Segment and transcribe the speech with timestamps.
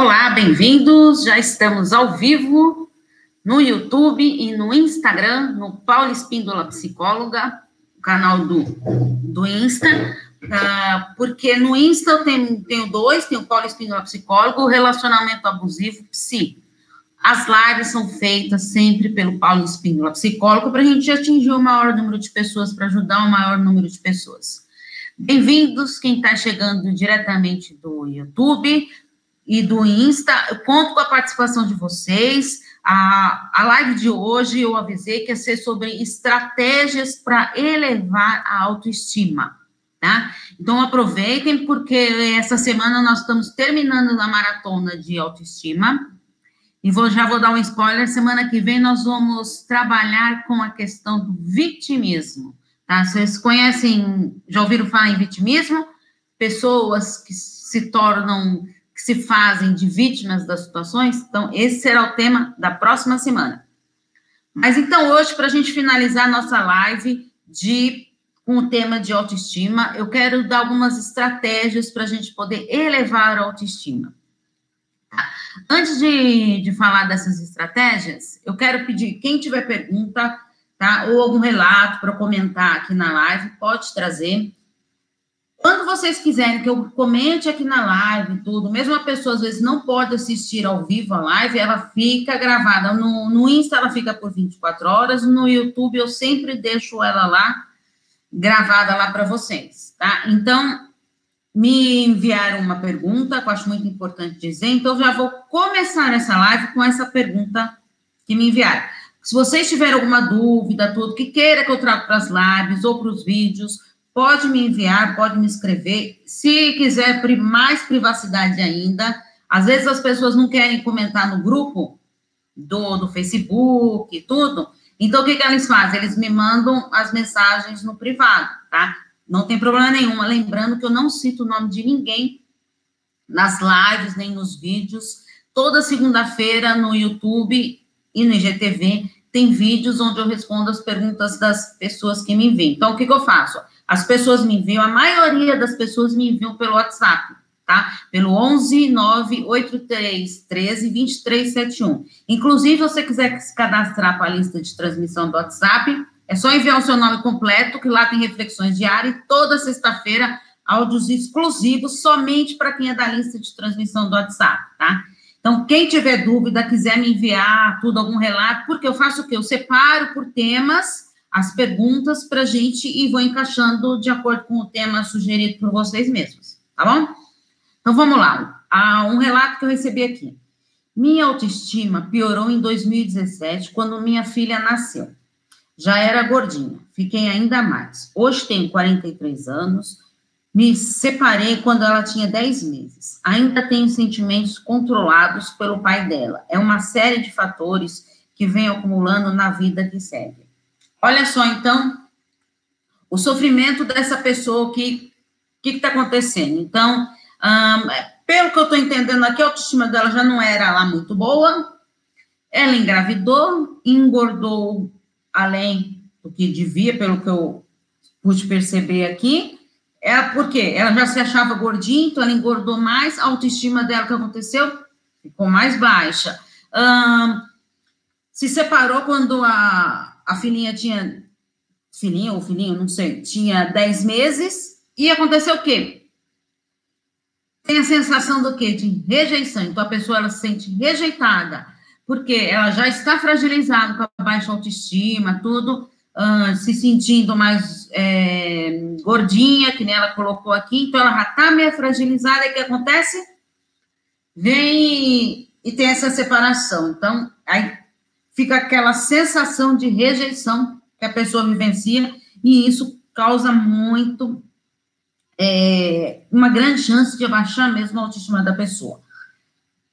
[0.00, 1.24] Olá, bem-vindos.
[1.24, 2.88] Já estamos ao vivo
[3.44, 7.60] no YouTube e no Instagram, no Paula Espíndola Psicóloga,
[8.00, 8.62] canal do,
[9.24, 9.88] do Insta,
[10.44, 16.04] uh, porque no Insta eu tenho, tenho dois, tenho o Paula Espíndola Psicólogo, Relacionamento Abusivo
[16.12, 16.56] Psi.
[17.20, 21.96] As lives são feitas sempre pelo Paulo Espíndola Psicólogo para a gente atingir o maior
[21.96, 24.64] número de pessoas, para ajudar o maior número de pessoas.
[25.18, 28.86] Bem-vindos, quem está chegando diretamente do YouTube,
[29.48, 30.32] e do Insta.
[30.50, 32.60] Eu conto com a participação de vocês.
[32.84, 38.62] A, a live de hoje eu avisei que ia ser sobre estratégias para elevar a
[38.62, 39.56] autoestima,
[39.98, 40.34] tá?
[40.60, 41.94] Então aproveitem, porque
[42.38, 45.98] essa semana nós estamos terminando a maratona de autoestima.
[46.84, 50.70] E vou, já vou dar um spoiler: semana que vem nós vamos trabalhar com a
[50.70, 52.54] questão do vitimismo.
[52.86, 53.04] Tá?
[53.04, 55.86] Vocês conhecem, já ouviram falar em vitimismo?
[56.38, 58.64] Pessoas que se tornam
[58.98, 61.18] que se fazem de vítimas das situações.
[61.18, 63.64] Então, esse será o tema da próxima semana.
[64.52, 68.08] Mas então, hoje, para a gente finalizar nossa live de
[68.44, 73.38] com o tema de autoestima, eu quero dar algumas estratégias para a gente poder elevar
[73.38, 74.12] a autoestima.
[75.08, 75.30] Tá?
[75.70, 80.36] Antes de, de falar dessas estratégias, eu quero pedir, quem tiver pergunta,
[80.76, 84.52] tá, ou algum relato para comentar aqui na live, pode trazer.
[85.60, 89.60] Quando vocês quiserem que eu comente aqui na live tudo, mesmo a pessoa às vezes
[89.60, 92.94] não pode assistir ao vivo a live, ela fica gravada.
[92.94, 97.66] No, no Insta ela fica por 24 horas, no YouTube eu sempre deixo ela lá,
[98.32, 100.22] gravada lá para vocês, tá?
[100.28, 100.88] Então,
[101.52, 106.14] me enviaram uma pergunta que eu acho muito importante dizer, então eu já vou começar
[106.14, 107.76] essa live com essa pergunta
[108.24, 108.82] que me enviaram.
[109.20, 113.00] Se vocês tiverem alguma dúvida, tudo, que queira que eu traga para as lives ou
[113.00, 116.20] para os vídeos, pode me enviar, pode me escrever.
[116.26, 119.14] Se quiser mais privacidade ainda,
[119.48, 122.00] às vezes as pessoas não querem comentar no grupo
[122.56, 124.70] do, do Facebook e tudo.
[124.98, 126.00] Então, o que, que eles fazem?
[126.00, 128.96] Eles me mandam as mensagens no privado, tá?
[129.28, 130.20] Não tem problema nenhum.
[130.22, 132.44] Lembrando que eu não cito o nome de ninguém
[133.28, 135.26] nas lives, nem nos vídeos.
[135.54, 137.78] Toda segunda-feira no YouTube
[138.12, 142.72] e no IGTV tem vídeos onde eu respondo as perguntas das pessoas que me enviam.
[142.72, 143.60] Então, o que, que eu faço?
[143.88, 147.34] As pessoas me enviam, a maioria das pessoas me enviam pelo WhatsApp,
[147.66, 148.00] tá?
[148.12, 152.04] Pelo 11 983 13 23 71.
[152.28, 156.52] Inclusive, se você quiser se cadastrar para a lista de transmissão do WhatsApp, é só
[156.52, 162.02] enviar o seu nome completo, que lá tem reflexões diárias, e toda sexta-feira, áudios exclusivos,
[162.02, 165.02] somente para quem é da lista de transmissão do WhatsApp, tá?
[165.40, 169.34] Então, quem tiver dúvida, quiser me enviar tudo, algum relato, porque eu faço o quê?
[169.34, 174.58] Eu separo por temas as perguntas para a gente e vou encaixando de acordo com
[174.58, 177.08] o tema sugerido por vocês mesmos, tá bom?
[177.80, 178.64] Então vamos lá.
[178.70, 180.36] Há um relato que eu recebi aqui.
[180.96, 185.12] Minha autoestima piorou em 2017, quando minha filha nasceu.
[185.76, 188.10] Já era gordinha, fiquei ainda mais.
[188.16, 189.98] Hoje tenho 43 anos,
[190.52, 193.20] me separei quando ela tinha 10 meses.
[193.22, 196.44] Ainda tenho sentimentos controlados pelo pai dela.
[196.48, 200.47] É uma série de fatores que vem acumulando na vida que segue.
[201.00, 201.96] Olha só, então,
[203.10, 205.12] o sofrimento dessa pessoa, o que
[205.64, 206.60] está acontecendo?
[206.60, 207.08] Então,
[208.26, 211.78] pelo que eu estou entendendo aqui, a autoestima dela já não era lá muito boa,
[212.50, 214.92] ela engravidou, engordou
[215.32, 217.64] além do que devia, pelo que eu
[218.22, 219.58] pude perceber aqui,
[220.02, 224.12] é porque ela já se achava gordinha, então ela engordou mais, a autoestima dela, que
[224.12, 224.78] aconteceu?
[225.22, 226.38] Ficou mais baixa.
[228.32, 231.24] se separou quando a, a filhinha tinha,
[231.90, 236.06] filhinha ou filhinho, não sei, tinha 10 meses, e aconteceu o quê?
[237.62, 238.72] Tem a sensação do quê?
[238.72, 239.62] De rejeição.
[239.62, 241.66] Então, a pessoa, ela se sente rejeitada,
[242.06, 248.96] porque ela já está fragilizada com a baixa autoestima, tudo, uh, se sentindo mais é,
[249.02, 252.60] gordinha, que nem ela colocou aqui, então ela já está meio fragilizada, e o que
[252.60, 253.16] acontece?
[254.36, 256.90] Vem e tem essa separação.
[256.90, 257.78] Então, aí
[258.38, 262.14] fica aquela sensação de rejeição que a pessoa vivencia,
[262.44, 264.40] e isso causa muito,
[265.36, 269.00] é, uma grande chance de abaixar mesmo a autoestima da pessoa.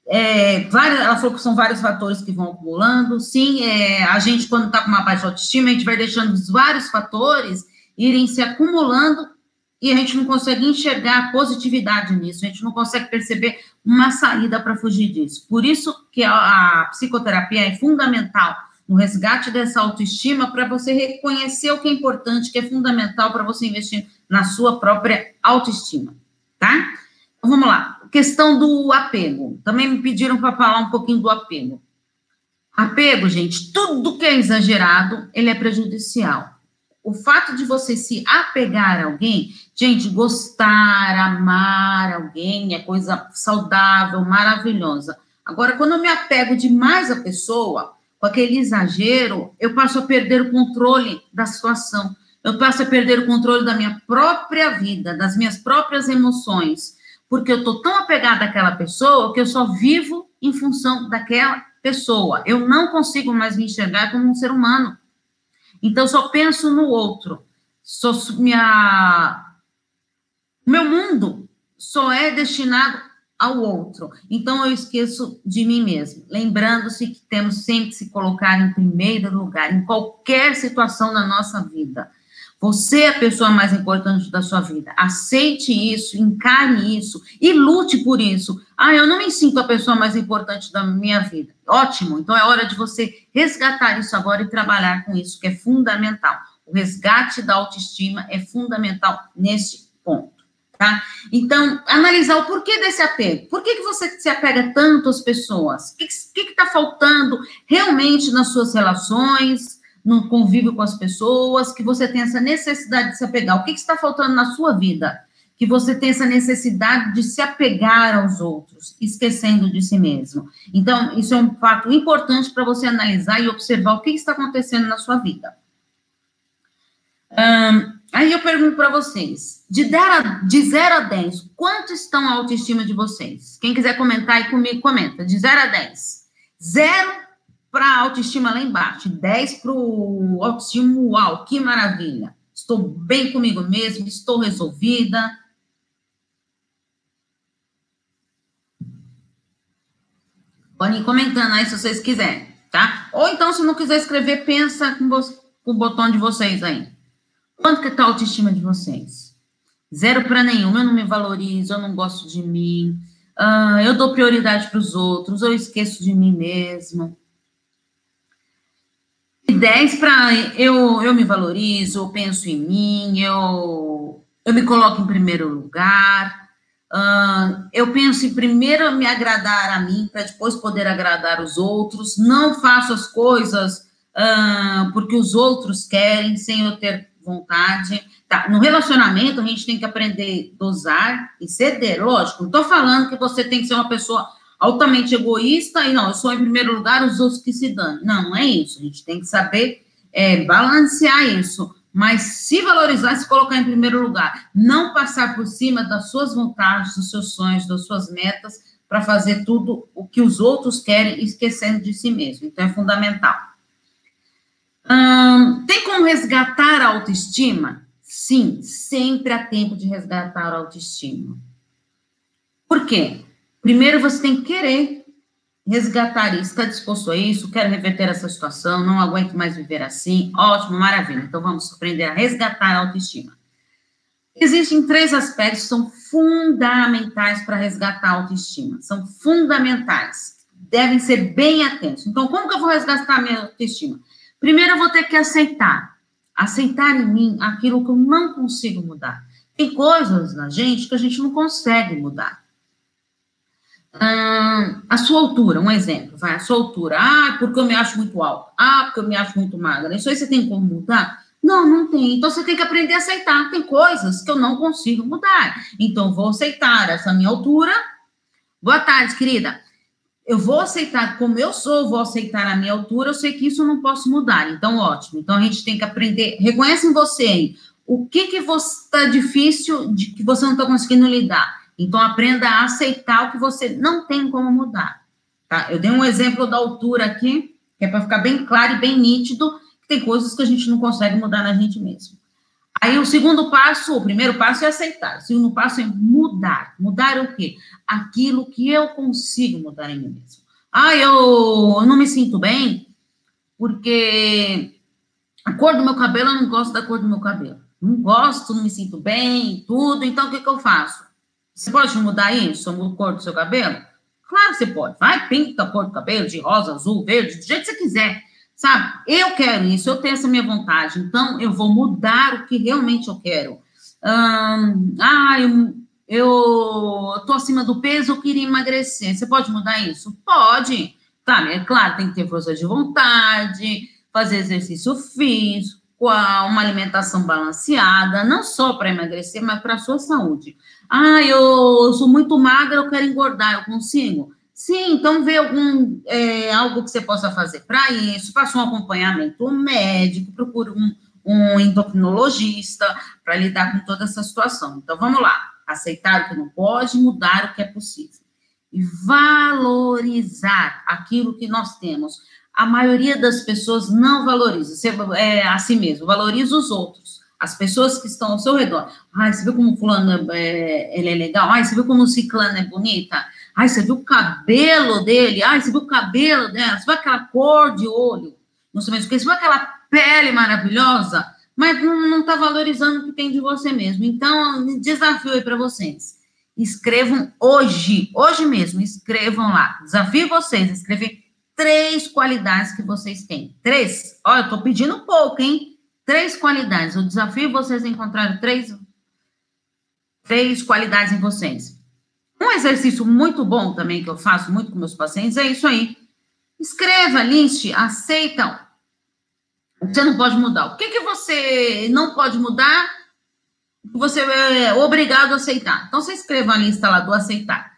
[0.07, 3.19] É, várias, ela falou que são vários fatores que vão acumulando.
[3.19, 6.89] Sim, é, a gente, quando está com uma baixa autoestima, a gente vai deixando vários
[6.89, 7.63] fatores
[7.97, 9.27] irem se acumulando
[9.85, 14.59] e a gente não consegue enxergar positividade nisso, a gente não consegue perceber uma saída
[14.59, 15.45] para fugir disso.
[15.47, 18.57] Por isso que a, a psicoterapia é fundamental
[18.89, 23.43] no resgate dessa autoestima para você reconhecer o que é importante, que é fundamental para
[23.43, 26.15] você investir na sua própria autoestima,
[26.57, 26.75] tá?
[27.37, 28.01] Então, vamos lá.
[28.11, 29.61] questão do apego.
[29.63, 31.79] Também me pediram para falar um pouquinho do apego.
[32.75, 36.54] Apego, gente, tudo que é exagerado, ele é prejudicial.
[37.05, 44.25] O fato de você se apegar a alguém, gente, gostar, amar alguém é coisa saudável,
[44.25, 45.15] maravilhosa.
[45.45, 50.41] Agora, quando eu me apego demais à pessoa, com aquele exagero, eu passo a perder
[50.41, 52.15] o controle da situação.
[52.43, 56.95] Eu passo a perder o controle da minha própria vida, das minhas próprias emoções,
[57.29, 62.41] porque eu estou tão apegada àquela pessoa que eu só vivo em função daquela pessoa.
[62.47, 64.97] Eu não consigo mais me enxergar como um ser humano.
[65.85, 67.45] Então, só penso no outro.
[67.83, 69.53] Só minha...
[70.65, 71.47] Meu mundo
[71.77, 72.99] só é destinado
[73.37, 74.09] ao outro.
[74.27, 76.25] Então, eu esqueço de mim mesmo.
[76.27, 81.61] Lembrando-se que temos sempre que se colocar em primeiro lugar, em qualquer situação da nossa
[81.69, 82.09] vida.
[82.65, 84.91] Você é a pessoa mais importante da sua vida.
[84.97, 88.59] Aceite isso, encare isso e lute por isso.
[88.75, 91.53] Ah, eu não me sinto a pessoa mais importante da minha vida.
[91.67, 95.55] Ótimo, então é hora de você resgatar isso agora e trabalhar com isso, que é
[95.55, 96.39] fundamental.
[96.65, 100.33] O resgate da autoestima é fundamental neste ponto.
[100.75, 101.03] Tá?
[101.31, 103.47] Então, analisar o porquê desse apego.
[103.47, 105.91] Por que, que você se apega tanto às pessoas?
[105.91, 106.05] O que
[106.41, 109.84] está faltando realmente nas suas relações?
[110.05, 113.59] No convívio com as pessoas, que você tem essa necessidade de se apegar.
[113.59, 115.19] O que, que está faltando na sua vida?
[115.57, 120.47] Que você tem essa necessidade de se apegar aos outros, esquecendo de si mesmo.
[120.71, 124.33] Então, isso é um fato importante para você analisar e observar o que, que está
[124.33, 125.57] acontecendo na sua vida.
[128.13, 132.33] aí eu pergunto para vocês: de 0 a, de 0 a 10, quanto estão a
[132.33, 133.57] autoestima de vocês?
[133.59, 135.25] Quem quiser comentar aí comigo, comenta.
[135.25, 136.25] De 0 a 10.
[136.61, 137.24] 0
[137.75, 142.33] para autoestima lá embaixo, 10 para o autoestima, uau, que maravilha.
[142.53, 145.37] Estou bem comigo mesmo, estou resolvida.
[150.77, 153.09] Podem ir comentando aí se vocês quiserem, tá?
[153.11, 156.89] Ou então, se não quiser escrever, pensa com, com o botão de vocês aí.
[157.57, 159.35] Quanto que está a autoestima de vocês?
[159.93, 160.77] Zero para nenhum.
[160.77, 162.97] Eu não me valorizo, eu não gosto de mim,
[163.37, 167.17] uh, eu dou prioridade para os outros, eu esqueço de mim mesmo.
[169.53, 175.07] 10 para eu, eu me valorizo, eu penso em mim, eu, eu me coloco em
[175.07, 176.49] primeiro lugar,
[176.93, 182.17] uh, eu penso em primeiro me agradar a mim, para depois poder agradar os outros,
[182.17, 183.85] não faço as coisas
[184.17, 188.03] uh, porque os outros querem, sem eu ter vontade.
[188.27, 192.63] Tá, no relacionamento, a gente tem que aprender a dosar e ceder, lógico, não estou
[192.63, 194.27] falando que você tem que ser uma pessoa
[194.59, 197.99] altamente egoísta e não, eu sou em primeiro lugar, os outros que se dão.
[198.03, 198.79] Não, não é isso.
[198.79, 204.01] A gente tem que saber é, balancear isso, mas se valorizar, se colocar em primeiro
[204.01, 209.01] lugar, não passar por cima das suas vontades, dos seus sonhos, das suas metas, para
[209.01, 212.47] fazer tudo o que os outros querem, esquecendo de si mesmo.
[212.47, 213.35] Então, é fundamental.
[214.89, 217.85] Hum, tem como resgatar a autoestima?
[218.01, 221.37] Sim, sempre há tempo de resgatar a autoestima.
[222.67, 223.25] Por quê?
[223.65, 225.03] Primeiro você tem que querer
[225.67, 226.51] resgatar isso.
[226.51, 227.49] Está disposto a isso?
[227.49, 230.31] Quero reverter essa situação, não aguento mais viver assim.
[230.37, 231.21] Ótimo, maravilha.
[231.21, 233.35] Então vamos aprender a resgatar a autoestima.
[234.35, 238.79] Existem três aspectos que são fundamentais para resgatar a autoestima.
[238.83, 240.45] São fundamentais.
[240.53, 242.05] Devem ser bem atentos.
[242.05, 243.99] Então, como que eu vou resgatar a minha autoestima?
[244.39, 245.97] Primeiro, eu vou ter que aceitar.
[246.35, 249.25] Aceitar em mim aquilo que eu não consigo mudar.
[249.57, 252.44] Tem coisas na gente que a gente não consegue mudar
[253.99, 256.97] a sua altura, um exemplo, vai, a sua altura.
[256.99, 258.51] Ah, porque eu me acho muito alto.
[258.57, 259.95] Ah, porque eu me acho muito magra.
[259.95, 261.23] Isso aí você tem como mudar?
[261.41, 262.15] Não, não tem.
[262.15, 263.49] Então você tem que aprender a aceitar.
[263.51, 265.55] Tem coisas que eu não consigo mudar.
[265.79, 267.71] Então vou aceitar essa minha altura.
[268.61, 269.59] Boa tarde, querida.
[270.25, 273.11] Eu vou aceitar como eu sou, vou aceitar a minha altura.
[273.11, 274.49] Eu sei que isso eu não posso mudar.
[274.51, 275.19] Então, ótimo.
[275.19, 276.37] Então a gente tem que aprender.
[276.39, 281.07] Reconhece em você aí o que que está difícil, de que você não está conseguindo
[281.07, 285.03] lidar então, aprenda a aceitar o que você não tem como mudar.
[285.49, 285.71] Tá?
[285.71, 288.97] Eu dei um exemplo da altura aqui, que é para ficar bem claro e bem
[288.97, 292.17] nítido, que tem coisas que a gente não consegue mudar na gente mesmo.
[292.81, 295.17] Aí, o segundo passo, o primeiro passo é aceitar.
[295.17, 296.75] O segundo passo é mudar.
[296.79, 297.55] Mudar o quê?
[297.87, 300.43] Aquilo que eu consigo mudar em mim mesmo.
[300.71, 302.87] Ah, eu não me sinto bem
[303.57, 304.75] porque
[305.45, 307.59] a cor do meu cabelo, eu não gosto da cor do meu cabelo.
[307.81, 310.03] Não gosto, não me sinto bem, tudo.
[310.03, 311.04] Então, o que, que eu faço?
[311.55, 313.81] Você pode mudar isso, a cor do seu cabelo?
[314.27, 314.97] Claro que você pode.
[314.99, 318.21] Vai, pinta a cor do cabelo de rosa, azul, verde, do jeito que você quiser.
[318.53, 318.93] Sabe?
[319.07, 320.99] Eu quero isso, eu tenho essa minha vontade.
[320.99, 323.59] Então, eu vou mudar o que realmente eu quero.
[324.03, 325.73] Hum, ah, eu,
[326.07, 329.15] eu tô acima do peso, eu queria emagrecer.
[329.15, 330.11] Você pode mudar isso?
[330.25, 330.93] Pode.
[331.23, 338.23] Tá, é claro, tem que ter força de vontade, fazer exercício físico, uma alimentação balanceada,
[338.23, 340.57] não só para emagrecer, mas para a sua saúde.
[340.89, 344.33] Ah, eu sou muito magra, eu quero engordar, eu consigo?
[344.53, 349.49] Sim, então vê algum é, algo que você possa fazer para isso, faça um acompanhamento
[349.51, 352.85] médico, procure um, um endocrinologista
[353.23, 354.79] para lidar com toda essa situação.
[354.81, 355.37] Então vamos lá,
[355.67, 358.21] aceitar o que não pode, mudar o que é possível.
[358.71, 362.21] E valorizar aquilo que nós temos
[362.55, 367.57] a maioria das pessoas não valoriza você, é, a si mesmo, valoriza os outros, as
[367.57, 368.89] pessoas que estão ao seu redor.
[369.13, 371.49] Ai, você viu como fulano é, ele é legal?
[371.51, 373.25] Ai, você viu como o ciclano é bonita?
[373.53, 375.43] Ai, você viu o cabelo dele?
[375.43, 376.77] Ai, você viu o cabelo dela?
[376.77, 378.33] Você viu aquela cor de olho?
[378.73, 379.59] Não sei mais o que, você viu aquela
[379.89, 381.25] pele maravilhosa?
[381.55, 384.03] Mas não está valorizando o que tem de você mesmo.
[384.03, 386.15] Então, desafio aí para vocês.
[386.57, 389.79] Escrevam hoje, hoje mesmo, escrevam lá.
[389.83, 391.24] Desafio vocês a escrever
[391.55, 393.57] três qualidades que vocês têm.
[393.63, 394.19] Três.
[394.25, 395.79] Olha, eu tô pedindo pouco, hein?
[396.05, 396.95] Três qualidades.
[396.95, 398.75] O desafio é vocês encontrarem três,
[400.23, 401.81] três qualidades em vocês.
[402.39, 405.97] Um exercício muito bom também que eu faço muito com meus pacientes é isso aí.
[406.59, 408.59] Escreva, liste, aceitam.
[409.81, 410.67] Você não pode mudar.
[410.67, 412.89] O que, que você não pode mudar?
[413.93, 415.85] Você é obrigado a aceitar.
[415.87, 417.74] Então, você escreva a lista lá do aceitar.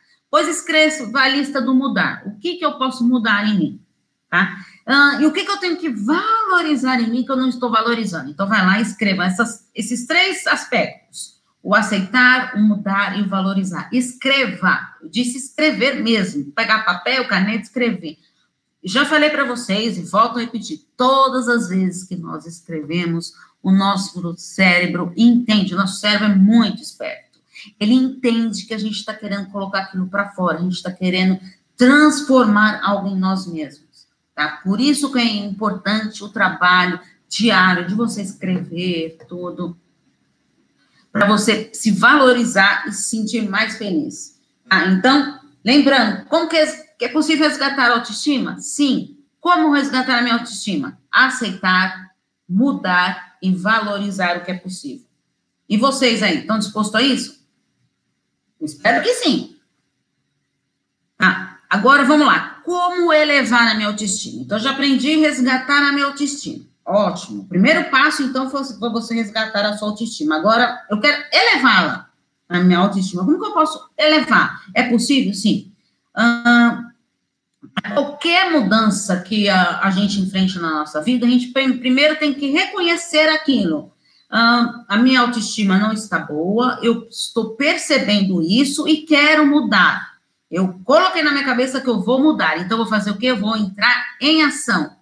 [1.16, 2.24] A lista do mudar.
[2.26, 3.82] O que, que eu posso mudar em mim?
[4.30, 4.58] Tá?
[4.86, 7.72] Ah, e o que, que eu tenho que valorizar em mim que eu não estou
[7.72, 8.30] valorizando?
[8.30, 13.30] Então, vai lá e escreva essas, esses três aspectos: o aceitar, o mudar e o
[13.30, 13.90] valorizar.
[13.92, 18.18] Escreva, eu disse escrever mesmo, pegar papel, caneta, escrever.
[18.84, 23.72] Já falei para vocês e volto a repetir: todas as vezes que nós escrevemos, o
[23.72, 27.27] nosso cérebro entende, o nosso cérebro é muito esperto
[27.80, 31.40] ele entende que a gente está querendo colocar aquilo para fora, a gente está querendo
[31.76, 34.60] transformar algo em nós mesmos, tá?
[34.64, 37.00] Por isso que é importante o trabalho
[37.30, 39.78] diário de você escrever tudo,
[41.12, 44.40] para você se valorizar e se sentir mais feliz.
[44.70, 44.86] Tá?
[44.88, 48.60] Então, lembrando, como que é, é possível resgatar a autoestima?
[48.60, 49.18] Sim.
[49.40, 51.00] Como resgatar a minha autoestima?
[51.12, 52.12] Aceitar,
[52.48, 55.08] mudar e valorizar o que é possível.
[55.70, 57.37] E vocês aí, estão dispostos a isso?
[58.62, 59.56] Espero que sim.
[61.18, 62.62] Tá, agora vamos lá.
[62.64, 64.42] Como elevar a minha autoestima?
[64.42, 66.66] Então, já aprendi a resgatar a minha autoestima.
[66.86, 67.46] Ótimo.
[67.48, 70.38] Primeiro passo, então, foi você resgatar a sua autoestima.
[70.38, 72.10] Agora, eu quero elevá-la,
[72.48, 73.26] a minha autoestima.
[73.26, 74.64] Como que eu posso elevar?
[74.74, 75.34] É possível?
[75.34, 75.72] Sim.
[77.94, 82.52] qualquer mudança que a, a gente enfrente na nossa vida, a gente primeiro tem que
[82.52, 83.92] reconhecer aquilo
[84.30, 90.18] a minha autoestima não está boa, eu estou percebendo isso e quero mudar.
[90.50, 93.28] Eu coloquei na minha cabeça que eu vou mudar, então vou fazer o quê?
[93.28, 94.96] Eu vou entrar em ação.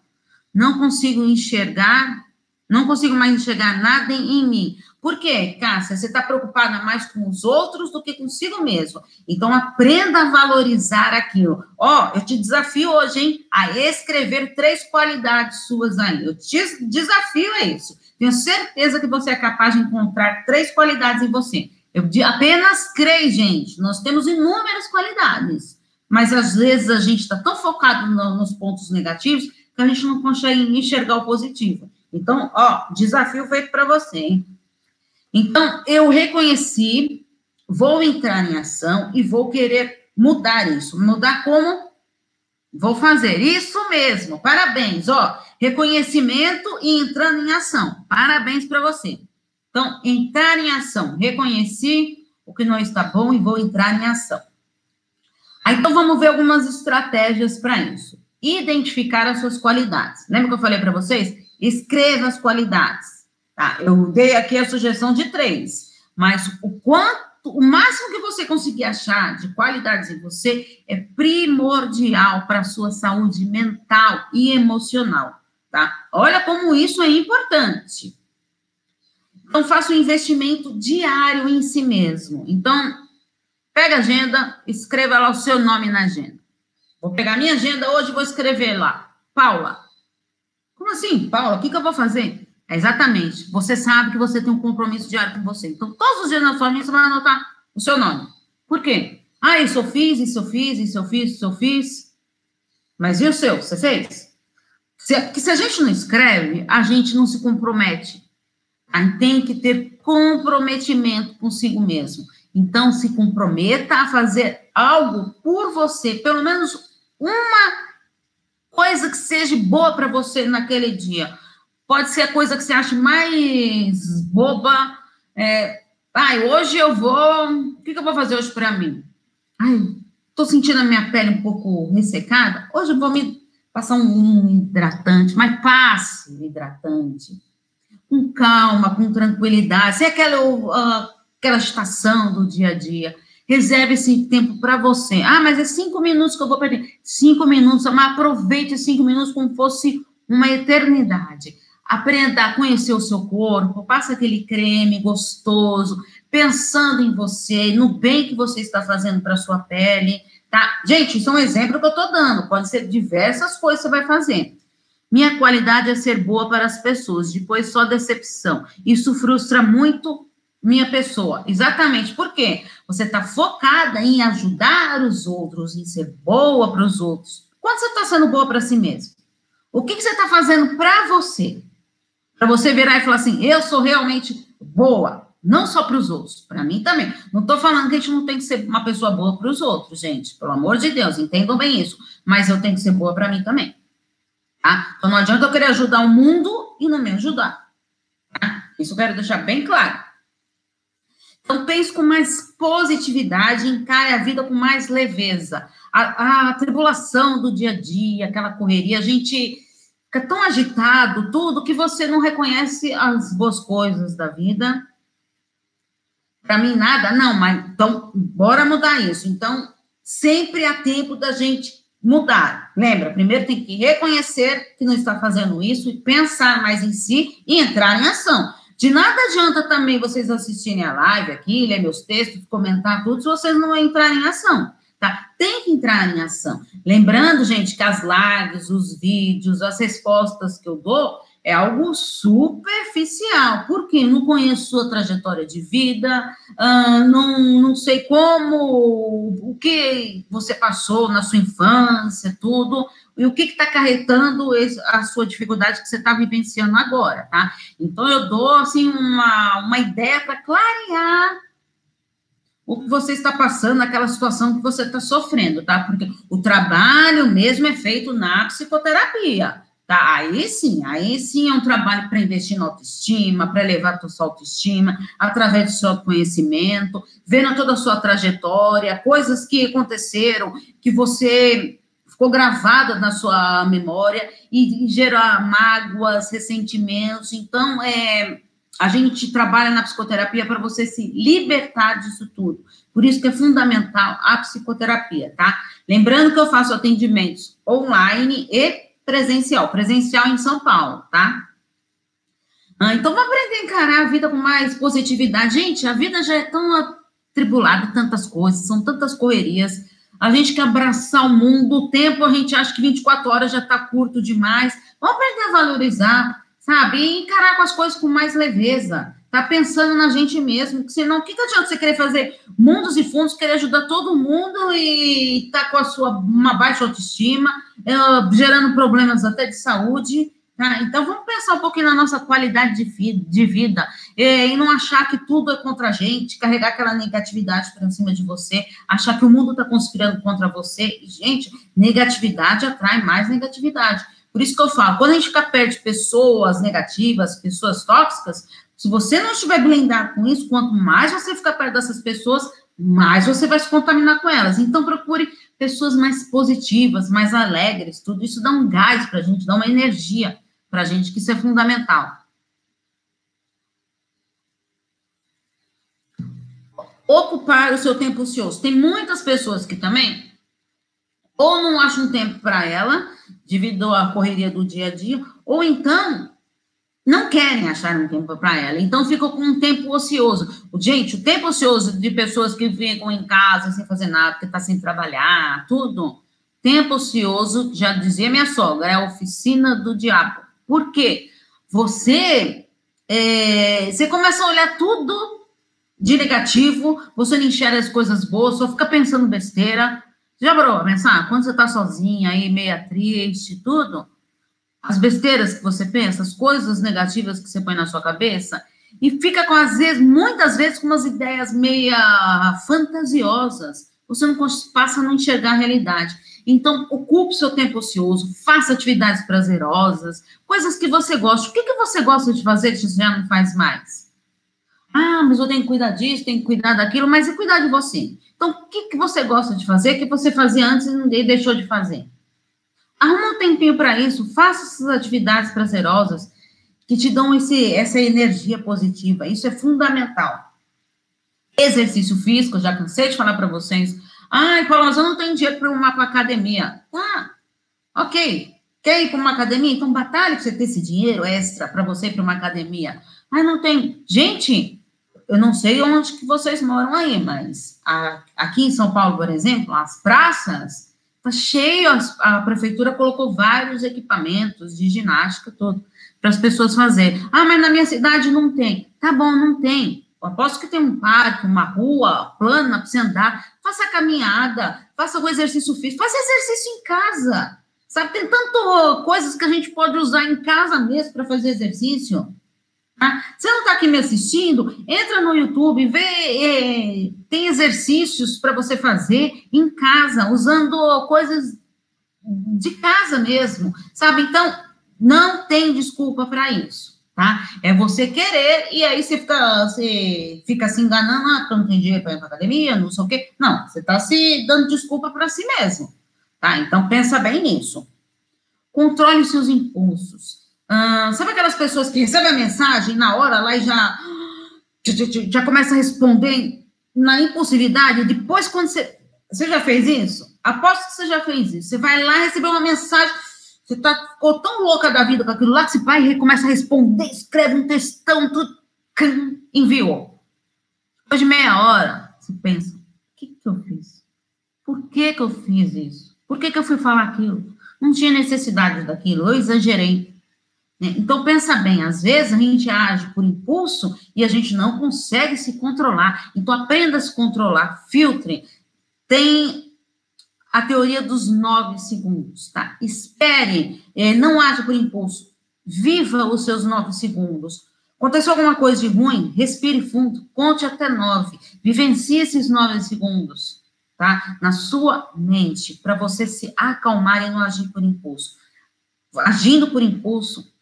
[0.54, 2.24] Não consigo enxergar,
[2.70, 4.78] não consigo mais enxergar nada em, em mim.
[5.02, 5.96] Por quê, Cássia?
[5.96, 9.04] Você está preocupada mais com os outros do que consigo mesmo.
[9.28, 11.64] Então, aprenda a valorizar aquilo.
[11.78, 16.26] Ó, oh, eu te desafio hoje, hein, a escrever três qualidades suas aí.
[16.26, 17.96] Eu te desafio a isso.
[18.18, 21.70] Tenho certeza que você é capaz de encontrar três qualidades em você.
[21.94, 23.80] Eu apenas creio, gente.
[23.80, 25.80] Nós temos inúmeras qualidades,
[26.10, 30.06] mas às vezes a gente está tão focado no, nos pontos negativos que a gente
[30.06, 31.90] não consegue enxergar o positivo.
[32.12, 34.46] Então, ó, desafio feito para você, hein?
[35.34, 37.26] Então, eu reconheci,
[37.68, 40.98] vou entrar em ação e vou querer mudar isso.
[40.98, 41.90] Mudar como?
[42.80, 44.40] Vou fazer isso mesmo.
[44.40, 48.06] Parabéns, ó reconhecimento e entrando em ação.
[48.10, 49.20] Parabéns para você.
[49.70, 51.18] Então, entrar em ação.
[51.18, 54.42] Reconheci o que não está bom e vou entrar em ação.
[55.64, 58.20] Aí, então, vamos ver algumas estratégias para isso.
[58.42, 60.28] Identificar as suas qualidades.
[60.30, 61.36] Lembra que eu falei para vocês?
[61.60, 63.26] Escreva as qualidades.
[63.56, 63.78] Tá?
[63.80, 68.84] Eu dei aqui a sugestão de três, mas o quanto, o máximo que você conseguir
[68.84, 76.08] achar de qualidades em você é primordial para a sua saúde mental e emocional tá?
[76.10, 78.18] Olha como isso é importante.
[79.44, 82.46] Então, faça um investimento diário em si mesmo.
[82.48, 83.06] Então,
[83.74, 86.40] pega a agenda, escreva lá o seu nome na agenda.
[87.02, 89.18] Vou pegar minha agenda hoje e vou escrever lá.
[89.34, 89.84] Paula.
[90.76, 91.58] Como assim, Paula?
[91.58, 92.45] O que, que eu vou fazer?
[92.68, 93.52] É exatamente.
[93.52, 95.68] Você sabe que você tem um compromisso diário com você.
[95.68, 98.28] Então, todos os dias na sua agenda, você vai anotar o seu nome.
[98.68, 99.22] Por quê?
[99.42, 102.12] Ah, isso eu fiz, isso eu fiz, isso eu fiz, isso eu fiz.
[102.98, 103.62] Mas e o seu?
[103.62, 104.34] Você fez?
[104.98, 108.24] Porque se a gente não escreve, a gente não se compromete.
[108.92, 112.26] A gente tem que ter comprometimento consigo mesmo.
[112.54, 117.86] Então, se comprometa a fazer algo por você, pelo menos uma
[118.72, 121.38] coisa que seja boa para você naquele dia.
[121.88, 124.98] Pode ser a coisa que você acha mais boba.
[125.36, 127.52] É, ai, hoje eu vou.
[127.52, 129.04] O que, que eu vou fazer hoje para mim?
[129.62, 129.96] Ai,
[130.34, 132.70] tô sentindo a minha pele um pouco ressecada.
[132.74, 133.40] Hoje eu vou me
[133.72, 137.34] passar um, hidratante, mas passe hidratante.
[138.10, 143.16] Com calma, com tranquilidade, sem aquela, uh, aquela estação do dia a dia.
[143.48, 145.22] Reserve esse tempo para você.
[145.22, 146.84] Ah, mas é cinco minutos que eu vou perder.
[147.04, 151.56] Cinco minutos, mas aproveite cinco minutos como fosse uma eternidade.
[151.86, 156.02] Aprenda a conhecer o seu corpo, passa aquele creme gostoso,
[156.32, 160.82] pensando em você, no bem que você está fazendo para sua pele, tá?
[160.86, 163.98] Gente, isso é um exemplo que eu estou dando, pode ser diversas coisas que você
[163.98, 164.58] vai fazer.
[165.12, 168.66] Minha qualidade é ser boa para as pessoas, depois só decepção.
[168.84, 170.28] Isso frustra muito
[170.62, 171.44] minha pessoa.
[171.48, 172.66] Exatamente, por quê?
[172.88, 177.48] Você está focada em ajudar os outros, em ser boa para os outros.
[177.62, 179.14] Quando você está sendo boa para si mesmo?
[179.72, 181.62] O que, que você está fazendo para você?
[182.38, 186.42] Para você virar e falar assim, eu sou realmente boa, não só para os outros,
[186.42, 187.14] para mim também.
[187.32, 189.62] Não estou falando que a gente não tem que ser uma pessoa boa para os
[189.62, 190.36] outros, gente.
[190.36, 191.98] Pelo amor de Deus, entendam bem isso.
[192.26, 193.76] Mas eu tenho que ser boa para mim também.
[194.62, 194.96] Tá?
[194.98, 197.68] Então não adianta eu querer ajudar o mundo e não me ajudar.
[198.34, 198.70] Tá?
[198.80, 200.04] Isso eu quero deixar bem claro.
[201.44, 205.70] Então pense com mais positividade, encare a vida com mais leveza.
[205.94, 209.60] A, a tribulação do dia a dia, aquela correria, a gente
[210.06, 214.82] fica tão agitado, tudo, que você não reconhece as boas coisas da vida.
[216.42, 219.28] Para mim, nada, não, mas então, bora mudar isso.
[219.28, 222.72] Então, sempre há tempo da gente mudar.
[222.78, 227.44] Lembra, primeiro tem que reconhecer que não está fazendo isso e pensar mais em si
[227.48, 228.54] e entrar em ação.
[228.78, 233.28] De nada adianta também vocês assistirem a live aqui, ler meus textos, comentar tudo, se
[233.28, 235.32] vocês não entrarem em ação tá?
[235.38, 236.62] Tem que entrar em ação.
[236.86, 243.66] Lembrando, gente, que as lives, os vídeos, as respostas que eu dou é algo superficial,
[243.68, 250.56] porque não conheço sua trajetória de vida, uh, não, não sei como, o que você
[250.56, 254.50] passou na sua infância, tudo, e o que está acarretando
[254.88, 257.54] a sua dificuldade que você está vivenciando agora, tá?
[257.80, 261.45] Então, eu dou, assim, uma, uma ideia para clarear
[262.66, 265.84] o que você está passando, naquela situação que você está sofrendo, tá?
[265.84, 270.16] Porque o trabalho mesmo é feito na psicoterapia, tá?
[270.16, 274.26] Aí sim, aí sim é um trabalho para investir na autoestima, para elevar a sua
[274.26, 281.80] autoestima, através do seu autoconhecimento, vendo toda a sua trajetória, coisas que aconteceram, que você
[282.08, 287.32] ficou gravada na sua memória e, e gerar mágoas, ressentimentos.
[287.32, 288.42] Então, é
[288.80, 292.64] a gente trabalha na psicoterapia para você se libertar disso tudo.
[292.94, 295.58] Por isso que é fundamental a psicoterapia, tá?
[295.88, 299.70] Lembrando que eu faço atendimentos online e presencial.
[299.70, 301.48] Presencial em São Paulo, tá?
[302.80, 305.54] Ah, então, vamos aprender a encarar a vida com mais positividade.
[305.54, 309.86] Gente, a vida já é tão atribulada, tantas coisas, são tantas correrias.
[310.20, 313.60] A gente quer abraçar o mundo, o tempo a gente acha que 24 horas já
[313.60, 314.74] está curto demais.
[315.00, 316.98] Vamos aprender a valorizar sabe?
[316.98, 319.16] E encarar com as coisas com mais leveza.
[319.30, 323.04] Tá pensando na gente mesmo, senão, o que, que adianta você querer fazer mundos e
[323.04, 327.50] fundos, querer ajudar todo mundo e tá com a sua uma baixa autoestima,
[327.80, 330.82] uh, gerando problemas até de saúde, tá?
[330.84, 335.10] Então, vamos pensar um pouquinho na nossa qualidade de, de vida e, e não achar
[335.10, 339.26] que tudo é contra a gente, carregar aquela negatividade para cima de você, achar que
[339.26, 340.98] o mundo está conspirando contra você.
[341.04, 344.06] Gente, negatividade atrai mais negatividade.
[344.36, 348.46] Por isso que eu falo, quando a gente fica perto de pessoas negativas, pessoas tóxicas,
[348.76, 352.44] se você não estiver blindado com isso, quanto mais você ficar perto dessas pessoas,
[352.78, 354.60] mais você vai se contaminar com elas.
[354.60, 358.02] Então, procure pessoas mais positivas, mais alegres.
[358.02, 360.38] Tudo isso dá um gás para a gente, dá uma energia
[360.70, 362.12] para a gente, que isso é fundamental.
[367.08, 368.62] Ocupar o seu tempo ocioso.
[368.62, 370.25] Tem muitas pessoas que também
[371.38, 373.08] ou não acham um tempo para ela,
[373.46, 376.32] devido à correria do dia a dia, ou então
[377.06, 380.68] não querem achar um tempo para ela, então ficam com um tempo ocioso.
[380.80, 384.60] Gente, o tempo ocioso de pessoas que ficam em casa sem fazer nada, que está
[384.60, 386.24] sem trabalhar, tudo.
[386.64, 390.42] Tempo ocioso, já dizia minha sogra, é a oficina do diabo.
[390.66, 391.30] Por quê?
[391.70, 392.66] Você,
[393.08, 395.46] é, você começa a olhar tudo
[396.00, 400.04] de negativo, você não enxerga as coisas boas, só fica pensando besteira,
[400.46, 401.28] já parou pensar?
[401.28, 404.06] Quando você está sozinha aí, meia triste, tudo,
[404.82, 408.64] as besteiras que você pensa, as coisas negativas que você põe na sua cabeça,
[409.02, 413.90] e fica com, às vezes, muitas vezes, com umas ideias meia fantasiosas.
[414.08, 414.38] Você não
[414.74, 416.16] passa a não enxergar a realidade.
[416.46, 421.50] Então, ocupe seu tempo ocioso, faça atividades prazerosas, coisas que você gosta.
[421.50, 424.05] O que, que você gosta de fazer que já não faz mais?
[424.98, 427.68] Ah, mas eu tenho que cuidar disso, tenho que cuidar daquilo, mas e cuidar de
[427.68, 428.18] você?
[428.34, 431.68] Então, o que, que você gosta de fazer que você fazia antes e deixou de
[431.68, 432.08] fazer?
[432.98, 436.32] Arruma um tempinho para isso, faça essas atividades prazerosas
[436.88, 439.28] que te dão esse, essa energia positiva.
[439.28, 440.54] Isso é fundamental.
[441.60, 444.00] Exercício físico, já cansei de falar para vocês.
[444.32, 446.84] Ai, Paulo, eu não tenho dinheiro para uma academia.
[446.90, 447.32] Tá,
[447.98, 448.56] ok.
[448.82, 449.74] Quer ir para uma academia?
[449.74, 453.02] Então batalhe para você ter esse dinheiro extra para você ir para uma academia.
[453.30, 454.02] Ai, não tem.
[454.08, 454.80] Gente,
[455.28, 459.30] eu não sei onde que vocês moram aí, mas a, aqui em São Paulo, por
[459.30, 465.84] exemplo, as praças tá cheio, a, a prefeitura colocou vários equipamentos de ginástica todo
[466.22, 467.28] para as pessoas fazerem.
[467.32, 468.94] Ah, mas na minha cidade não tem.
[469.00, 470.06] Tá bom, não tem.
[470.22, 473.46] Eu aposto que tem um parque, uma rua plana para você andar.
[473.64, 477.58] Faça caminhada, faça o exercício físico, faça exercício em casa.
[477.88, 482.28] Sabe, tem tanto coisas que a gente pode usar em casa mesmo para fazer exercício.
[482.98, 483.36] Tá?
[483.38, 484.84] Você não está aqui me assistindo?
[484.88, 491.58] Entra no YouTube, vê, é, tem exercícios para você fazer em casa, usando coisas
[492.24, 494.22] de casa mesmo, sabe?
[494.24, 494.56] Então,
[495.00, 497.50] não tem desculpa para isso, tá?
[497.62, 502.02] É você querer e aí você fica, você fica se enganando, ah, não tem dinheiro
[502.02, 503.34] para ir para academia, não sei o quê.
[503.38, 505.94] Não, você está se dando desculpa para si mesmo,
[506.40, 506.60] tá?
[506.60, 507.86] Então, pensa bem nisso.
[508.72, 510.45] Controle seus impulsos.
[510.68, 514.00] Ah, sabe aquelas pessoas que recebem a mensagem na hora lá e já,
[515.30, 518.06] já começa a responder na impulsividade?
[518.06, 519.00] Depois, quando você.
[519.32, 520.40] Você já fez isso?
[520.44, 521.70] Aposto que você já fez isso.
[521.70, 523.14] Você vai lá receber uma mensagem,
[523.66, 526.46] você tá, ficou tão louca da vida com aquilo lá que você vai e começa
[526.46, 528.56] a responder, escreve um textão, tudo,
[529.54, 530.24] enviou.
[531.04, 532.80] Depois de meia hora, você pensa: o
[533.18, 534.04] que, que eu fiz?
[534.64, 536.18] Por que, que eu fiz isso?
[536.28, 537.56] Por que, que eu fui falar aquilo?
[537.82, 540.15] Não tinha necessidade daquilo, eu exagerei.
[540.80, 540.96] Né?
[540.98, 545.38] Então, pensa bem, às vezes a gente age por impulso e a gente não consegue
[545.38, 546.32] se controlar.
[546.36, 548.44] Então, aprenda a se controlar, filtre.
[549.08, 549.72] Tem
[550.52, 552.78] a teoria dos nove segundos, tá?
[552.82, 555.34] Espere, é, não age por impulso.
[555.66, 557.68] Viva os seus nove segundos.
[557.98, 559.34] Aconteceu alguma coisa de ruim?
[559.36, 561.40] Respire fundo, conte até nove.
[561.64, 563.62] Vivencie esses nove segundos,
[563.98, 564.38] tá?
[564.42, 568.38] Na sua mente, para você se acalmar e não agir por impulso.
[569.18, 570.55] Agindo por impulso,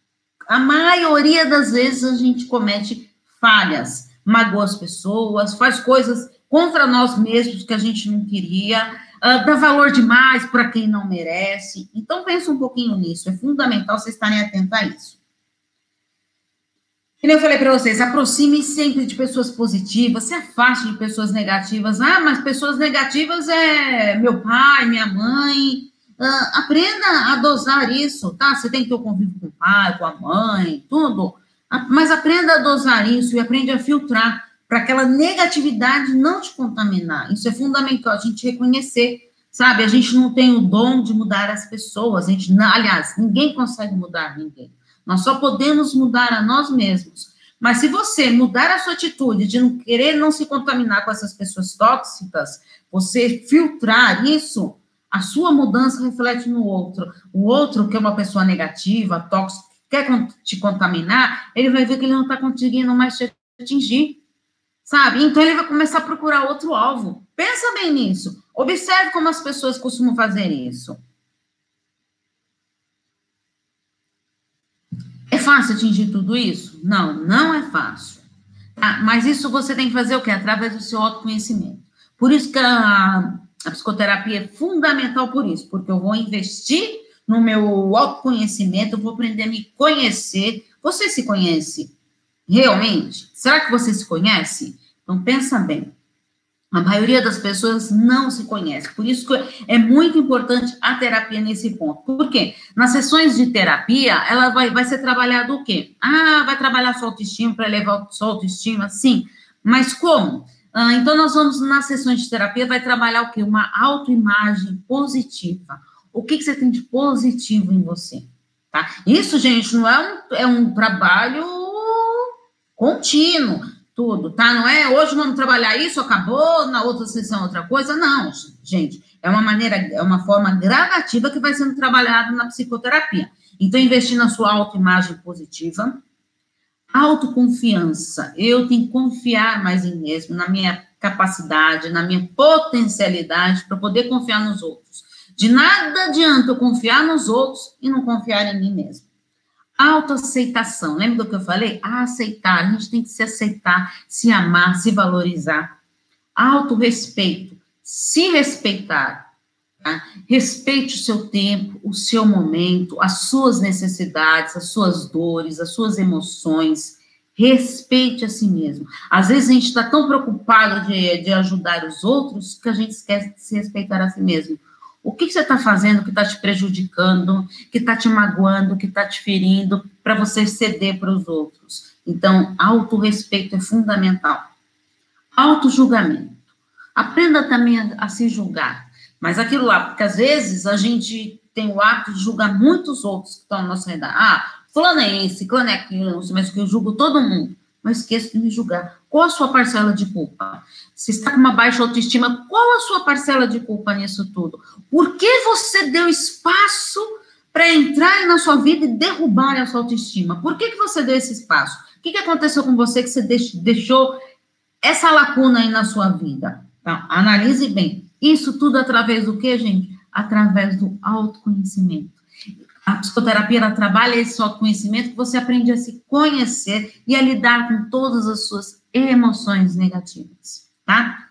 [0.47, 7.17] a maioria das vezes a gente comete falhas, magoa as pessoas, faz coisas contra nós
[7.17, 11.89] mesmos que a gente não queria, uh, dá valor demais para quem não merece.
[11.93, 15.23] Então, pensa um pouquinho nisso, é fundamental vocês estarem atentos a isso.
[17.19, 22.01] Como eu falei para vocês, aproxime sempre de pessoas positivas, se afaste de pessoas negativas.
[22.01, 28.55] Ah, mas pessoas negativas é meu pai, minha mãe, Uh, aprenda a dosar isso, tá?
[28.55, 31.35] Você tem que ter o convívio com o pai, com a mãe, tudo.
[31.89, 37.31] Mas aprenda a dosar isso e aprende a filtrar para aquela negatividade não te contaminar.
[37.31, 39.83] Isso é fundamental a gente reconhecer, sabe?
[39.83, 42.27] A gente não tem o dom de mudar as pessoas.
[42.27, 44.71] A gente, aliás, ninguém consegue mudar ninguém.
[45.05, 47.33] Nós só podemos mudar a nós mesmos.
[47.59, 51.33] Mas se você mudar a sua atitude de não querer não se contaminar com essas
[51.33, 52.59] pessoas tóxicas,
[52.91, 54.75] você filtrar isso,
[55.13, 57.13] a sua mudança reflete no outro.
[57.31, 60.07] O outro, que é uma pessoa negativa, tóxica, quer
[60.43, 64.23] te contaminar, ele vai ver que ele não está conseguindo mais te atingir.
[64.83, 65.23] Sabe?
[65.23, 67.23] Então ele vai começar a procurar outro alvo.
[67.35, 68.43] Pensa bem nisso.
[68.55, 70.97] Observe como as pessoas costumam fazer isso.
[75.29, 76.81] É fácil atingir tudo isso?
[76.83, 78.19] Não, não é fácil.
[78.75, 78.99] Tá?
[79.03, 80.31] Mas isso você tem que fazer o quê?
[80.31, 81.83] Através do seu autoconhecimento.
[82.17, 87.41] Por isso que a a psicoterapia é fundamental por isso, porque eu vou investir no
[87.41, 90.67] meu autoconhecimento, eu vou aprender a me conhecer.
[90.81, 91.95] Você se conhece
[92.47, 93.29] realmente?
[93.33, 94.77] Será que você se conhece?
[95.03, 95.93] Então pensa bem.
[96.71, 98.91] A maioria das pessoas não se conhece.
[98.95, 99.27] Por isso
[99.67, 102.01] é muito importante a terapia nesse ponto.
[102.01, 102.55] Por quê?
[102.75, 105.95] Nas sessões de terapia, ela vai, vai ser trabalhado o quê?
[106.01, 108.89] Ah, vai trabalhar sua autoestima para elevar sua autoestima?
[108.89, 109.25] Sim.
[109.63, 110.45] Mas como?
[110.73, 113.43] Ah, então, nós vamos, nas sessões de terapia, vai trabalhar o quê?
[113.43, 115.79] Uma autoimagem positiva.
[116.11, 118.23] O que, que você tem de positivo em você?
[118.71, 118.89] Tá?
[119.05, 121.45] Isso, gente, não é um, é um trabalho
[122.75, 123.61] contínuo,
[123.95, 124.51] tudo, tá?
[124.53, 127.95] Não é hoje vamos trabalhar isso, acabou, na outra sessão outra coisa.
[127.95, 128.31] Não,
[128.63, 133.29] gente, é uma maneira, é uma forma gradativa que vai sendo trabalhada na psicoterapia.
[133.59, 136.01] Então, investir na sua autoimagem positiva,
[136.93, 138.33] Autoconfiança.
[138.37, 143.75] Eu tenho que confiar mais em mim mesmo, na minha capacidade, na minha potencialidade para
[143.77, 145.03] poder confiar nos outros.
[145.35, 149.07] De nada adianta eu confiar nos outros e não confiar em mim mesmo.
[149.77, 150.95] Autoaceitação.
[150.95, 151.79] Lembra do que eu falei?
[151.81, 152.59] aceitar.
[152.59, 155.79] A gente tem que se aceitar, se amar, se valorizar.
[156.35, 157.57] Autorrespeito.
[157.81, 159.32] Se respeitar.
[159.83, 160.01] Tá?
[160.27, 165.97] Respeite o seu tempo, o seu momento, as suas necessidades, as suas dores, as suas
[165.97, 166.97] emoções.
[167.35, 168.87] Respeite a si mesmo.
[169.09, 172.91] Às vezes a gente está tão preocupado de, de ajudar os outros que a gente
[172.91, 174.57] esquece de se respeitar a si mesmo.
[175.03, 178.85] O que, que você está fazendo que está te prejudicando, que está te magoando, que
[178.85, 181.91] está te ferindo, para você ceder para os outros?
[182.07, 184.49] Então, autorrespeito é fundamental.
[185.35, 186.31] Autojulgamento.
[186.95, 188.92] Aprenda também a, a se julgar.
[189.23, 193.35] Mas aquilo lá, porque às vezes a gente tem o hábito de julgar muitos outros
[193.35, 194.13] que estão na nossa redar.
[194.13, 197.55] Ah, fulano é esse, fulano é aquilo, mas que eu julgo todo mundo.
[197.81, 198.97] Mas esqueço de me julgar.
[199.09, 200.61] Qual a sua parcela de culpa?
[200.93, 204.59] Se está com uma baixa autoestima, qual a sua parcela de culpa nisso tudo?
[204.91, 206.99] Por que você deu espaço
[207.53, 210.41] para entrar na sua vida e derrubar a sua autoestima?
[210.41, 211.79] Por que, que você deu esse espaço?
[211.97, 214.19] O que, que aconteceu com você que você deixou
[214.81, 216.65] essa lacuna aí na sua vida?
[216.81, 218.02] Então, analise bem.
[218.23, 219.89] Isso tudo através do que, gente?
[220.11, 222.13] Através do autoconhecimento.
[222.85, 227.89] A psicoterapia trabalha esse autoconhecimento que você aprende a se conhecer e a lidar com
[227.89, 231.27] todas as suas emoções negativas, tá?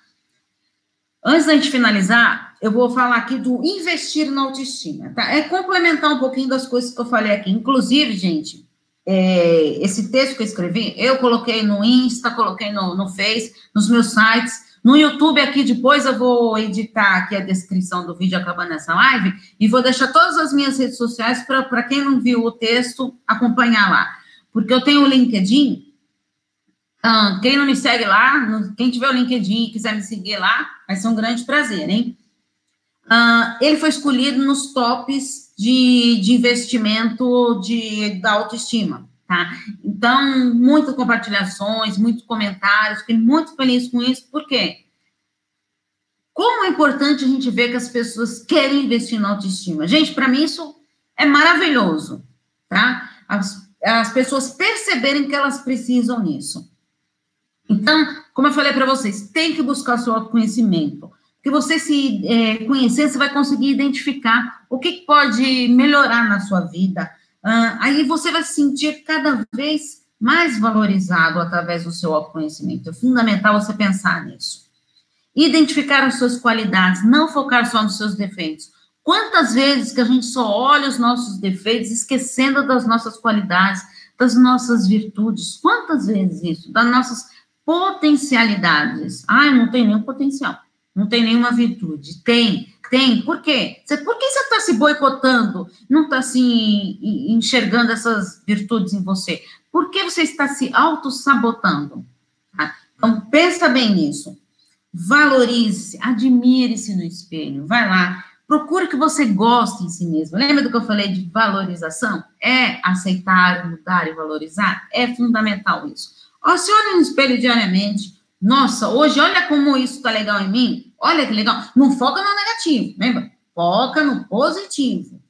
[1.25, 5.31] Antes da gente finalizar, eu vou falar aqui do investir na autoestima, tá?
[5.31, 7.51] É complementar um pouquinho das coisas que eu falei aqui.
[7.51, 8.67] Inclusive, gente,
[9.07, 13.89] é, esse texto que eu escrevi, eu coloquei no Insta, coloquei no, no Face, nos
[13.89, 18.73] meus sites, no YouTube aqui depois eu vou editar aqui a descrição do vídeo acabando
[18.73, 22.51] essa live e vou deixar todas as minhas redes sociais para quem não viu o
[22.51, 24.19] texto acompanhar lá.
[24.53, 25.87] Porque eu tenho o LinkedIn,
[27.41, 30.97] quem não me segue lá, quem tiver o LinkedIn e quiser me seguir lá, vai
[30.97, 32.19] ser um grande prazer, hein?
[33.61, 39.09] Ele foi escolhido nos tops de, de investimento de, da autoestima.
[39.33, 39.51] Tá?
[39.83, 44.85] Então, muitas compartilhações, muitos comentários, fiquei muito feliz com isso, por quê?
[46.35, 49.89] Como é importante a gente ver que as pessoas querem investir na autoestima.
[49.89, 50.77] Gente, para mim isso
[51.17, 52.23] é maravilhoso,
[52.69, 53.11] tá?
[53.27, 56.71] As, as pessoas perceberem que elas precisam nisso.
[57.67, 61.11] Então, como eu falei para vocês, tem que buscar seu autoconhecimento.
[61.37, 66.61] Porque você se é, conhecer, você vai conseguir identificar o que pode melhorar na sua
[66.61, 67.11] vida,
[67.45, 72.91] Uh, aí você vai se sentir cada vez mais valorizado através do seu autoconhecimento.
[72.91, 74.71] É fundamental você pensar nisso.
[75.35, 78.71] Identificar as suas qualidades, não focar só nos seus defeitos.
[79.03, 83.83] Quantas vezes que a gente só olha os nossos defeitos, esquecendo das nossas qualidades,
[84.17, 85.57] das nossas virtudes?
[85.57, 86.73] Quantas vezes isso?
[86.73, 87.27] Das nossas
[87.65, 89.25] potencialidades.
[89.27, 90.57] Ah, não tem nenhum potencial,
[90.95, 92.23] não tem nenhuma virtude.
[92.23, 93.23] Tem, tem.
[93.23, 93.81] Por quê?
[93.87, 95.67] Você, por que você está se boicotando?
[95.89, 96.99] Não está se
[97.33, 99.43] enxergando essas virtudes em você?
[99.73, 102.05] Por que você está se auto-sabotando?
[102.55, 102.77] Tá?
[102.95, 104.37] Então, pensa bem nisso.
[104.93, 107.67] Valorize-se, admire-se no espelho.
[107.67, 110.37] Vai lá, procure que você goste em si mesmo.
[110.37, 112.23] Lembra do que eu falei de valorização?
[112.43, 114.87] É aceitar, mudar e valorizar?
[114.93, 116.11] É fundamental isso.
[116.45, 120.93] Ó, se olha no espelho diariamente, nossa, hoje olha como isso está legal em mim.
[121.01, 121.65] Olha que legal.
[121.75, 122.29] Não foca no
[122.63, 123.31] negativo, lembra?
[123.55, 125.21] Foca no positivo.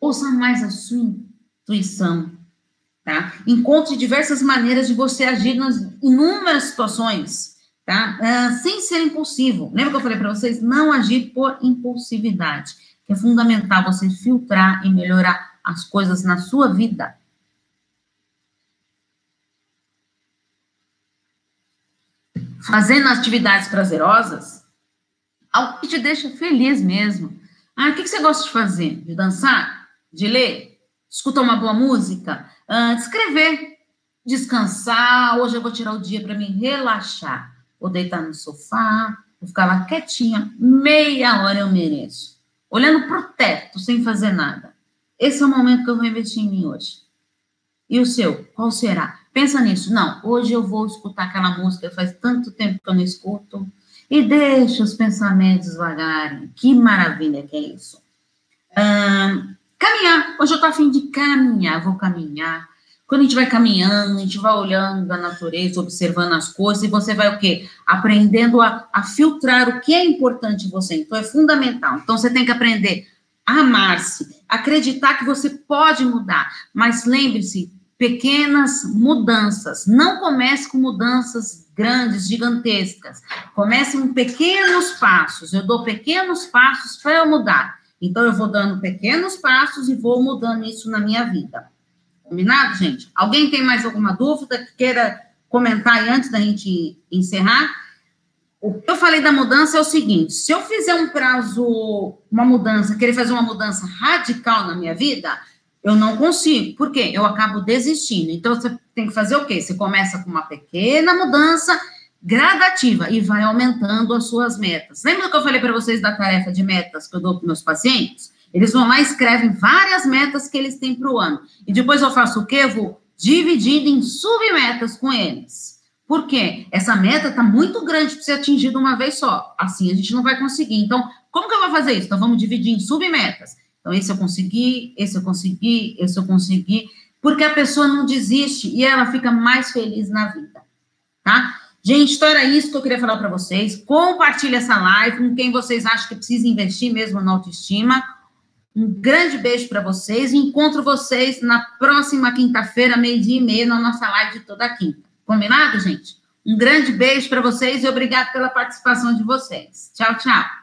[0.00, 2.32] Ouça mais a sua intuição,
[3.04, 3.32] tá?
[3.46, 8.18] Encontre diversas maneiras de você agir nas inúmeras situações, tá?
[8.20, 9.70] Uh, sem ser impulsivo.
[9.72, 10.60] Lembra que eu falei para vocês?
[10.60, 12.74] Não agir por impulsividade,
[13.06, 17.16] que é fundamental você filtrar e melhorar as coisas na sua vida.
[22.64, 24.61] fazendo atividades prazerosas,
[25.52, 27.38] algo que te deixa feliz mesmo.
[27.76, 28.96] Ah, o que, você gosta de fazer?
[29.02, 29.88] De dançar?
[30.12, 30.80] De ler?
[31.10, 32.48] Escutar uma boa música?
[32.66, 33.78] Ah, de escrever?
[34.24, 35.38] Descansar?
[35.38, 37.52] Hoje eu vou tirar o dia para me relaxar.
[37.78, 42.40] Vou deitar no sofá, vou ficar lá quietinha, meia hora eu mereço.
[42.70, 44.72] Olhando para o teto, sem fazer nada.
[45.18, 47.02] Esse é o momento que eu vou investir em mim hoje.
[47.90, 49.20] E o seu, qual será?
[49.32, 49.92] Pensa nisso.
[49.92, 53.66] Não, hoje eu vou escutar aquela música, faz tanto tempo que eu não escuto.
[54.12, 56.52] E deixa os pensamentos vagarem.
[56.54, 57.96] Que maravilha que é isso.
[59.78, 60.36] caminhar.
[60.38, 62.68] Hoje eu estou afim de caminhar, vou caminhar.
[63.06, 66.88] Quando a gente vai caminhando, a gente vai olhando a natureza, observando as coisas, e
[66.88, 67.66] você vai o quê?
[67.86, 70.96] Aprendendo a, a filtrar o que é importante em você.
[70.96, 71.96] Então, é fundamental.
[71.96, 73.08] Então, você tem que aprender
[73.46, 76.52] a amar-se, acreditar que você pode mudar.
[76.74, 79.86] Mas lembre-se, pequenas mudanças.
[79.86, 83.22] Não comece com mudanças grandes, gigantescas.
[83.54, 85.52] Comece com pequenos passos.
[85.52, 87.80] Eu dou pequenos passos para eu mudar.
[88.00, 91.70] Então, eu vou dando pequenos passos e vou mudando isso na minha vida.
[92.24, 93.10] Combinado, gente?
[93.14, 97.70] Alguém tem mais alguma dúvida que queira comentar aí antes da gente encerrar?
[98.60, 102.44] O que eu falei da mudança é o seguinte: se eu fizer um prazo, uma
[102.44, 105.38] mudança, querer fazer uma mudança radical na minha vida,
[105.82, 106.76] eu não consigo.
[106.76, 107.10] Por quê?
[107.12, 108.30] Eu acabo desistindo.
[108.30, 109.60] Então, você tem que fazer o quê?
[109.60, 111.78] Você começa com uma pequena mudança
[112.22, 115.02] gradativa e vai aumentando as suas metas.
[115.04, 117.62] Lembra que eu falei para vocês da tarefa de metas que eu dou para meus
[117.62, 118.32] pacientes?
[118.54, 121.40] Eles vão lá e escrevem várias metas que eles têm para o ano.
[121.66, 122.56] E depois eu faço o quê?
[122.56, 125.80] Eu vou dividindo em submetas com eles.
[126.06, 126.66] Por quê?
[126.70, 129.54] Essa meta está muito grande para ser atingida uma vez só.
[129.58, 130.76] Assim a gente não vai conseguir.
[130.76, 132.06] Então, como que eu vou fazer isso?
[132.06, 133.56] Então, vamos dividir em submetas.
[133.80, 136.86] Então, esse eu consegui, esse eu consegui, esse eu consegui,
[137.22, 140.60] porque a pessoa não desiste e ela fica mais feliz na vida,
[141.22, 141.60] tá?
[141.82, 143.76] Gente, então era isso que eu queria falar para vocês.
[143.76, 148.02] Compartilhe essa live com quem vocês acham que precisa investir mesmo na autoestima.
[148.74, 154.08] Um grande beijo para vocês encontro vocês na próxima quinta-feira, meio-dia e meia, na nossa
[154.08, 154.98] live de toda quinta.
[155.24, 156.16] Combinado, gente?
[156.44, 159.92] Um grande beijo para vocês e obrigado pela participação de vocês.
[159.94, 160.61] Tchau, tchau.